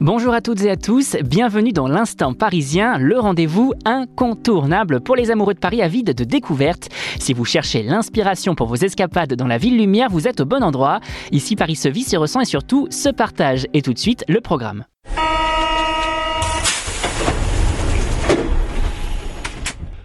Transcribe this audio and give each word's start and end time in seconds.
Bonjour 0.00 0.32
à 0.32 0.40
toutes 0.40 0.62
et 0.62 0.70
à 0.70 0.76
tous, 0.76 1.16
bienvenue 1.24 1.72
dans 1.72 1.88
l'Instant 1.88 2.32
Parisien, 2.32 2.98
le 2.98 3.18
rendez-vous 3.18 3.74
incontournable 3.84 5.00
pour 5.00 5.16
les 5.16 5.32
amoureux 5.32 5.54
de 5.54 5.58
Paris 5.58 5.82
avides 5.82 6.14
de 6.14 6.22
découvertes. 6.22 6.88
Si 7.18 7.32
vous 7.32 7.44
cherchez 7.44 7.82
l'inspiration 7.82 8.54
pour 8.54 8.68
vos 8.68 8.76
escapades 8.76 9.34
dans 9.34 9.48
la 9.48 9.58
ville 9.58 9.76
lumière, 9.76 10.08
vous 10.08 10.28
êtes 10.28 10.40
au 10.40 10.44
bon 10.44 10.62
endroit. 10.62 11.00
Ici, 11.32 11.56
Paris 11.56 11.74
se 11.74 11.88
vit, 11.88 12.04
se 12.04 12.16
ressent 12.16 12.40
et 12.40 12.44
surtout 12.44 12.86
se 12.90 13.08
partage. 13.08 13.66
Et 13.74 13.82
tout 13.82 13.92
de 13.92 13.98
suite, 13.98 14.24
le 14.28 14.40
programme. 14.40 14.84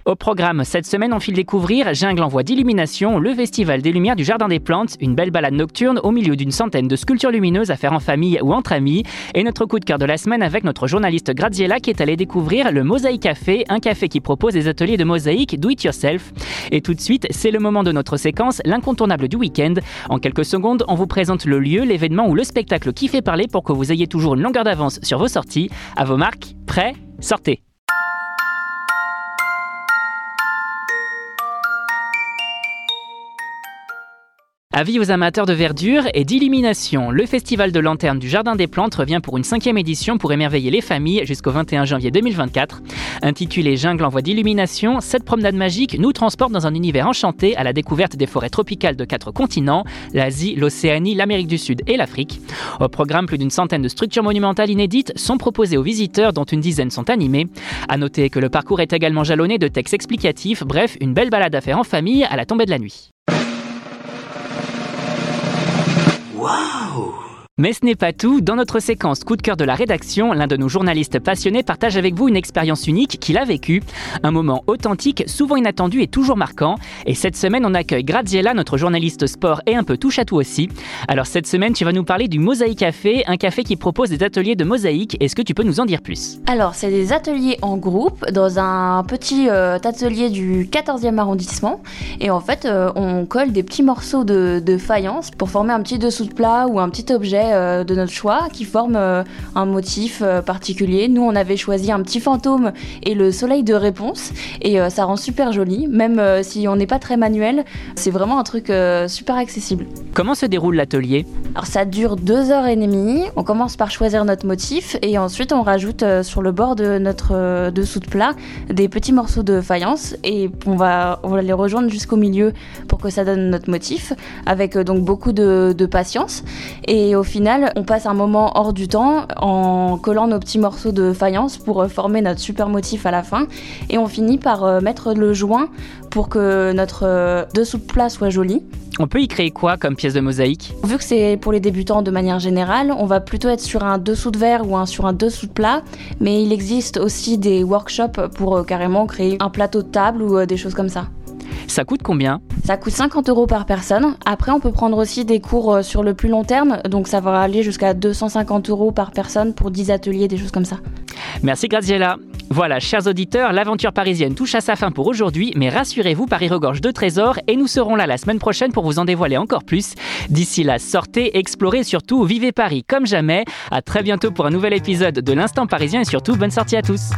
Au 0.06 0.16
programme, 0.16 0.66
cette 0.66 0.86
semaine, 0.86 1.14
on 1.14 1.22
file 1.22 1.34
découvrir 1.34 1.94
Jungle 1.94 2.24
en 2.24 2.28
voie 2.28 2.44
d'illumination, 2.44 3.20
le 3.20 3.34
Festival 3.34 3.82
des 3.82 3.94
Lumières 3.94 4.18
du 4.18 4.26
Jardin 4.26 4.50
des 4.50 4.60
Plantes, 4.60 4.98
une 5.00 5.16
belle 5.16 5.32
balade 5.32 5.54
nocturne 5.54 5.98
au 6.04 6.12
milieu 6.12 6.36
d'une 6.36 6.52
centaine 6.52 6.90
de 6.90 6.96
sculptures 6.98 7.32
lumineuses 7.32 7.72
à 7.72 7.78
faire 7.78 7.94
en 7.94 8.02
famille 8.02 8.38
ou 8.42 8.52
entre 8.54 8.74
amis, 8.74 9.04
et 9.34 9.46
notre 9.46 9.66
coup 9.66 9.80
de 9.80 9.86
cœur 9.86 10.00
de 10.00 10.06
la 10.06 10.18
semaine 10.18 10.44
avec 10.44 10.66
notre 10.66 10.88
journaliste 10.88 11.34
Graziella 11.34 11.80
qui 11.80 11.90
est 11.90 12.02
allé 12.02 12.18
découvrir 12.18 12.74
le 12.74 12.84
Mosaïque 12.84 13.22
Café, 13.22 13.64
un 13.70 13.80
café 13.80 14.10
qui 14.10 14.20
propose 14.20 14.52
des 14.52 14.68
ateliers 14.68 14.98
de 14.98 15.06
mosaïque 15.06 15.58
do 15.58 15.70
it 15.70 15.82
yourself. 15.86 16.34
Et 16.74 16.82
tout 16.82 16.94
de 16.94 17.00
suite, 17.00 17.26
c'est 17.30 17.52
le 17.52 17.60
moment 17.60 17.84
de 17.84 17.94
notre 17.94 18.18
séquence, 18.18 18.62
l'incontournable 18.66 19.30
du 19.30 19.38
week-end. 19.38 19.76
En 20.10 20.20
quelques 20.20 20.44
secondes, 20.44 20.84
on 20.90 20.96
vous 20.96 21.08
présente 21.08 21.46
le 21.46 21.60
lieu, 21.60 21.84
l'événement 21.84 22.28
ou 22.28 22.36
le 22.36 22.44
spectacle 22.44 22.92
qui 22.92 23.08
fait 23.08 23.22
parler 23.22 23.48
pour 23.48 23.64
que 23.64 23.72
vous 23.72 23.94
ayez 23.94 24.08
toujours 24.08 24.36
une 24.36 24.42
longueur 24.42 24.66
d'avance 24.66 25.00
sur 25.02 25.18
vos 25.18 25.30
sorties. 25.30 25.70
À 25.96 26.04
vos 26.04 26.18
marques, 26.18 26.56
prêts, 26.68 26.94
sortez. 27.22 27.62
Avis 34.76 35.00
aux 35.00 35.12
amateurs 35.12 35.46
de 35.46 35.54
verdure 35.54 36.06
et 36.16 36.24
d'illumination, 36.24 37.12
le 37.12 37.28
Festival 37.28 37.72
de 37.72 37.80
Lanterne 37.80 38.18
du 38.18 38.28
Jardin 38.28 38.56
des 38.56 38.66
Plantes 38.66 38.96
revient 38.96 39.20
pour 39.22 39.38
une 39.38 39.44
cinquième 39.44 39.78
édition 39.78 40.18
pour 40.18 40.34
émerveiller 40.34 40.72
les 40.72 40.82
familles 40.82 41.28
jusqu'au 41.28 41.52
21 41.52 41.86
janvier 41.86 42.10
2024. 42.10 42.82
Intitulé 43.22 43.78
Jungle 43.78 44.04
en 44.04 44.10
voie 44.10 44.24
d'illumination, 44.24 45.00
cette 45.00 45.26
promenade 45.26 45.54
magique 45.54 46.00
nous 46.00 46.12
transporte 46.12 46.52
dans 46.52 46.66
un 46.66 46.74
univers 46.74 47.08
enchanté 47.08 47.56
à 47.56 47.64
la 47.64 47.72
découverte 47.72 48.16
des 48.16 48.26
forêts 48.26 48.50
tropicales 48.50 48.96
de 48.96 49.06
quatre 49.06 49.30
continents, 49.30 49.84
l'Asie, 50.12 50.56
l'Océanie, 50.56 51.14
l'Amérique 51.14 51.46
du 51.46 51.60
Sud 51.60 51.84
et 51.86 51.96
l'Afrique. 51.96 52.42
Au 52.80 52.90
programme, 52.90 53.28
plus 53.28 53.38
d'une 53.38 53.52
centaine 53.52 53.84
de 53.84 53.88
structures 53.88 54.24
monumentales 54.24 54.72
inédites 54.72 55.14
sont 55.16 55.38
proposées 55.38 55.78
aux 55.78 55.84
visiteurs 55.84 56.34
dont 56.34 56.46
une 56.46 56.62
dizaine 56.62 56.90
sont 56.90 57.12
animées. 57.12 57.46
À 57.90 57.98
noter 57.98 58.32
que 58.32 58.40
le 58.40 58.50
parcours 58.50 58.82
est 58.82 58.92
également 58.92 59.24
jalonné 59.24 59.60
de 59.60 59.68
textes 59.68 59.94
explicatifs, 59.94 60.64
bref, 60.64 60.98
une 61.00 61.14
belle 61.14 61.30
balade 61.30 61.54
à 61.54 61.62
faire 61.62 61.78
en 61.78 61.84
famille 61.84 62.24
à 62.24 62.36
la 62.36 62.48
tombée 62.48 62.66
de 62.66 62.72
la 62.72 62.80
nuit. 62.80 63.13
wow. 66.44 67.23
Mais 67.60 67.72
ce 67.72 67.86
n'est 67.86 67.94
pas 67.94 68.14
tout. 68.14 68.42
Dans 68.42 68.56
notre 68.56 68.80
séquence 68.80 69.24
coup 69.24 69.36
de 69.36 69.44
cœur 69.44 69.56
de 69.56 69.64
la 69.64 69.76
rédaction, 69.76 70.34
l'un 70.34 70.48
de 70.48 70.58
nos 70.58 70.70
journalistes 70.70 71.20
passionnés 71.20 71.62
partage 71.62 71.98
avec 71.98 72.16
vous 72.16 72.28
une 72.28 72.36
expérience 72.36 72.88
unique 72.88 73.20
qu'il 73.20 73.38
a 73.38 73.46
vécue. 73.46 73.84
Un 74.24 74.32
moment 74.32 74.64
authentique, 74.66 75.24
souvent 75.28 75.56
inattendu 75.56 76.02
et 76.02 76.08
toujours 76.08 76.36
marquant. 76.36 76.78
Et 77.06 77.14
cette 77.14 77.36
semaine, 77.36 77.64
on 77.64 77.76
accueille 77.76 78.04
Graziella, 78.04 78.56
notre 78.56 78.80
journaliste 78.80 79.28
sport 79.28 79.62
et 79.68 79.76
un 79.76 79.84
peu 79.84 79.98
touche 79.98 80.18
à 80.18 80.26
tout 80.26 80.36
aussi. 80.36 80.68
Alors 81.08 81.28
cette 81.28 81.46
semaine, 81.46 81.74
tu 81.74 81.86
vas 81.86 81.92
nous 81.92 82.04
parler 82.04 82.28
du 82.28 82.40
Mosaïque 82.40 82.80
Café, 82.80 83.24
un 83.28 83.38
café 83.38 83.64
qui 83.64 83.76
propose 83.76 84.10
des 84.10 84.24
ateliers 84.24 84.56
de 84.56 84.64
mosaïque. 84.64 85.16
Est-ce 85.20 85.36
que 85.36 85.44
tu 85.44 85.54
peux 85.54 85.62
nous 85.62 85.80
en 85.80 85.86
dire 85.86 86.02
plus? 86.02 86.40
Alors, 86.48 86.74
c'est 86.74 86.90
des 86.90 87.14
ateliers 87.14 87.60
en 87.62 87.78
groupe 87.78 88.26
dans 88.32 88.58
un 88.58 89.04
petit 89.04 89.48
euh, 89.48 89.76
atelier 89.76 90.32
du 90.32 90.66
14e 90.72 91.20
arrondissement. 91.20 91.84
Et 92.20 92.32
en 92.32 92.40
fait, 92.40 92.66
euh, 92.66 92.92
on 92.96 93.28
colle 93.28 93.52
des 93.52 93.62
petits 93.62 93.84
morceaux 93.84 94.24
de, 94.24 94.60
de 94.60 94.78
faïence 94.80 95.30
pour 95.30 95.52
former 95.52 95.74
un 95.74 95.84
petit 95.84 96.00
dessous 96.00 96.26
de 96.26 96.34
plat 96.34 96.66
ou 96.68 96.80
un 96.80 96.90
petit 96.90 97.14
objet 97.14 97.43
euh, 97.52 97.84
de 97.84 97.96
notre 97.96 98.12
choix 98.12 98.48
qui 98.52 98.66
forme 98.66 98.96
euh, 98.96 99.24
un 99.56 99.66
motif 99.66 100.22
euh, 100.22 100.42
particulier. 100.42 101.08
Nous, 101.08 101.22
on 101.22 101.36
avait 101.36 101.58
choisi 101.58 101.92
un 101.92 102.02
petit 102.02 102.20
fantôme 102.20 102.72
et 103.04 103.16
le 103.16 103.32
soleil 103.32 103.64
de 103.64 103.74
réponse. 103.74 104.32
Et 104.62 104.78
ça 104.90 105.06
rend 105.06 105.16
super 105.16 105.52
joli, 105.52 105.88
même 105.88 106.22
si 106.42 106.68
on 106.68 106.76
n'est 106.76 106.88
pas 106.88 107.00
très 107.00 107.18
manuel. 107.18 107.66
C'est 107.96 108.12
vraiment 108.12 108.40
un 108.40 108.44
truc 108.44 108.72
super 109.08 109.36
accessible. 109.36 109.86
Comment 110.14 110.36
se 110.36 110.46
déroule 110.46 110.76
l'atelier? 110.76 111.26
Alors 111.56 111.66
ça 111.66 111.86
dure 111.86 112.16
deux 112.16 112.52
heures 112.52 112.68
et 112.68 112.76
demie. 112.76 113.24
On 113.36 113.44
commence 113.44 113.76
par 113.76 113.92
choisir 113.92 114.26
notre 114.26 114.46
motif 114.46 114.98
et 115.02 115.18
ensuite 115.18 115.52
on 115.52 115.62
rajoute 115.62 116.04
sur 116.24 116.42
le 116.42 116.52
bord 116.52 116.76
de 116.76 116.98
notre 116.98 117.70
dessous 117.72 118.00
de 118.00 118.08
plat 118.08 118.34
des 118.70 118.88
petits 118.88 119.14
morceaux 119.14 119.44
de 119.44 119.62
faïence 119.62 120.16
et 120.24 120.50
on 120.66 120.76
va, 120.76 121.20
on 121.24 121.30
va 121.30 121.42
les 121.42 121.54
rejoindre 121.54 121.90
jusqu'au 121.90 122.18
milieu 122.18 122.54
pour 122.88 123.00
que 123.00 123.10
ça 123.10 123.26
donne 123.26 123.50
notre 123.50 123.70
motif 123.70 124.14
avec 124.46 124.78
donc 124.78 125.04
beaucoup 125.04 125.32
de, 125.32 125.74
de 125.78 125.86
patience. 125.86 126.44
Et 126.88 127.16
au 127.16 127.24
final, 127.34 127.72
on 127.76 127.82
passe 127.82 128.06
un 128.06 128.14
moment 128.14 128.52
hors 128.54 128.74
du 128.74 128.88
temps 128.88 129.26
en 129.38 129.98
collant 129.98 130.28
nos 130.28 130.38
petits 130.38 130.60
morceaux 130.60 130.92
de 130.92 131.14
faïence 131.14 131.58
pour 131.58 131.82
euh, 131.82 131.88
former 131.88 132.22
notre 132.22 132.40
super 132.40 132.70
motif 132.70 133.08
à 133.08 133.12
la 133.12 133.24
fin 133.24 133.48
et 133.90 133.98
on 133.98 134.08
finit 134.08 134.38
par 134.38 134.64
euh, 134.64 134.82
mettre 134.82 135.16
le 135.16 135.34
joint 135.34 135.70
pour 136.12 136.30
que 136.30 136.72
notre 136.74 137.08
euh, 137.08 137.44
dessous 137.56 137.80
de 137.80 137.86
plat 137.86 138.10
soit 138.10 138.30
joli. 138.30 138.62
On 139.00 139.08
peut 139.08 139.20
y 139.20 139.28
créer 139.28 139.50
quoi 139.50 139.78
comme 139.78 139.96
pièce 139.96 140.14
de 140.14 140.20
mosaïque? 140.20 140.76
Vu 140.84 140.96
que 141.00 141.04
c'est 141.04 141.40
pour 141.42 141.52
les 141.52 141.60
débutants 141.60 142.04
de 142.04 142.12
manière 142.12 142.38
générale, 142.38 142.94
on 142.96 143.08
va 143.08 143.20
plutôt 143.20 143.50
être 143.50 143.62
sur 143.62 143.84
un 143.84 143.98
dessous 143.98 144.30
de 144.30 144.38
verre 144.38 144.70
ou 144.70 144.78
un, 144.78 144.86
sur 144.86 145.08
un 145.08 145.14
dessous 145.14 145.48
de 145.48 145.54
plat, 145.54 145.82
mais 146.20 146.44
il 146.44 146.54
existe 146.54 146.98
aussi 146.98 147.40
des 147.40 147.64
workshops 147.64 148.30
pour 148.36 148.64
carrément 148.64 149.08
créer 149.08 149.38
un 149.40 149.50
plateau 149.50 149.82
de 149.82 149.88
table 149.88 150.22
ou 150.22 150.46
des 150.46 150.58
choses 150.58 150.76
comme 150.76 150.90
ça. 150.90 151.08
Ça 151.66 151.84
coûte 151.84 152.04
combien? 152.04 152.42
Ça 152.64 152.78
coûte 152.78 152.94
50 152.94 153.28
euros 153.30 153.46
par 153.46 153.66
personne. 153.66 154.16
Après, 154.26 154.52
on 154.52 154.62
peut 154.62 154.72
prendre 154.72 154.98
aussi 154.98 155.26
des 155.26 155.42
cours 155.42 155.74
euh, 155.74 155.82
sur 155.82 156.02
le 156.02 156.14
plus 156.14 156.30
long 156.30 156.46
terme, 156.46 156.80
donc 156.88 157.10
ça 157.10 157.20
va 157.20 157.42
aller 157.42 157.62
jusqu'à 157.62 157.94
250 157.94 158.70
euros 158.70 158.92
par 158.92 159.12
personne 159.12 159.54
pour 159.54 159.70
10 159.70 159.92
ateliers, 159.92 160.30
des 160.30 160.38
choses 160.38 160.52
comme 160.52 160.64
ça. 160.64 160.78
Merci 161.42 161.68
Graziella. 161.68 162.18
Voilà, 162.50 162.80
chers 162.80 163.08
auditeurs, 163.08 163.52
l'aventure 163.52 163.92
parisienne 163.92 164.36
touche 164.36 164.56
à 164.56 164.62
sa 164.62 164.76
fin 164.76 164.92
pour 164.92 165.08
aujourd'hui, 165.08 165.52
mais 165.56 165.70
rassurez-vous, 165.70 166.26
Paris 166.26 166.48
regorge 166.48 166.82
de 166.82 166.92
trésors 166.92 167.38
et 167.48 167.56
nous 167.56 167.68
serons 167.68 167.96
là 167.96 168.06
la 168.06 168.18
semaine 168.18 168.40
prochaine 168.40 168.72
pour 168.72 168.86
vous 168.86 169.00
en 169.00 169.06
dévoiler 169.06 169.38
encore 169.38 169.64
plus. 169.64 169.96
D'ici 170.30 170.64
là, 170.64 170.80
sortez, 170.80 171.38
explorez 171.38 171.80
et 171.80 171.84
surtout 171.84 172.24
vivez 172.24 172.52
Paris 172.52 172.86
comme 172.88 173.06
jamais. 173.06 173.44
À 173.72 173.82
très 173.82 174.04
bientôt 174.04 174.32
pour 174.32 174.46
un 174.46 174.52
nouvel 174.52 174.74
épisode 174.74 175.16
de 175.16 175.34
l'Instant 175.34 175.68
Parisien 175.68 176.02
et 176.02 176.06
surtout 176.06 176.36
bonne 176.36 176.52
sortie 176.52 176.78
à 176.78 176.82
tous. 176.82 177.10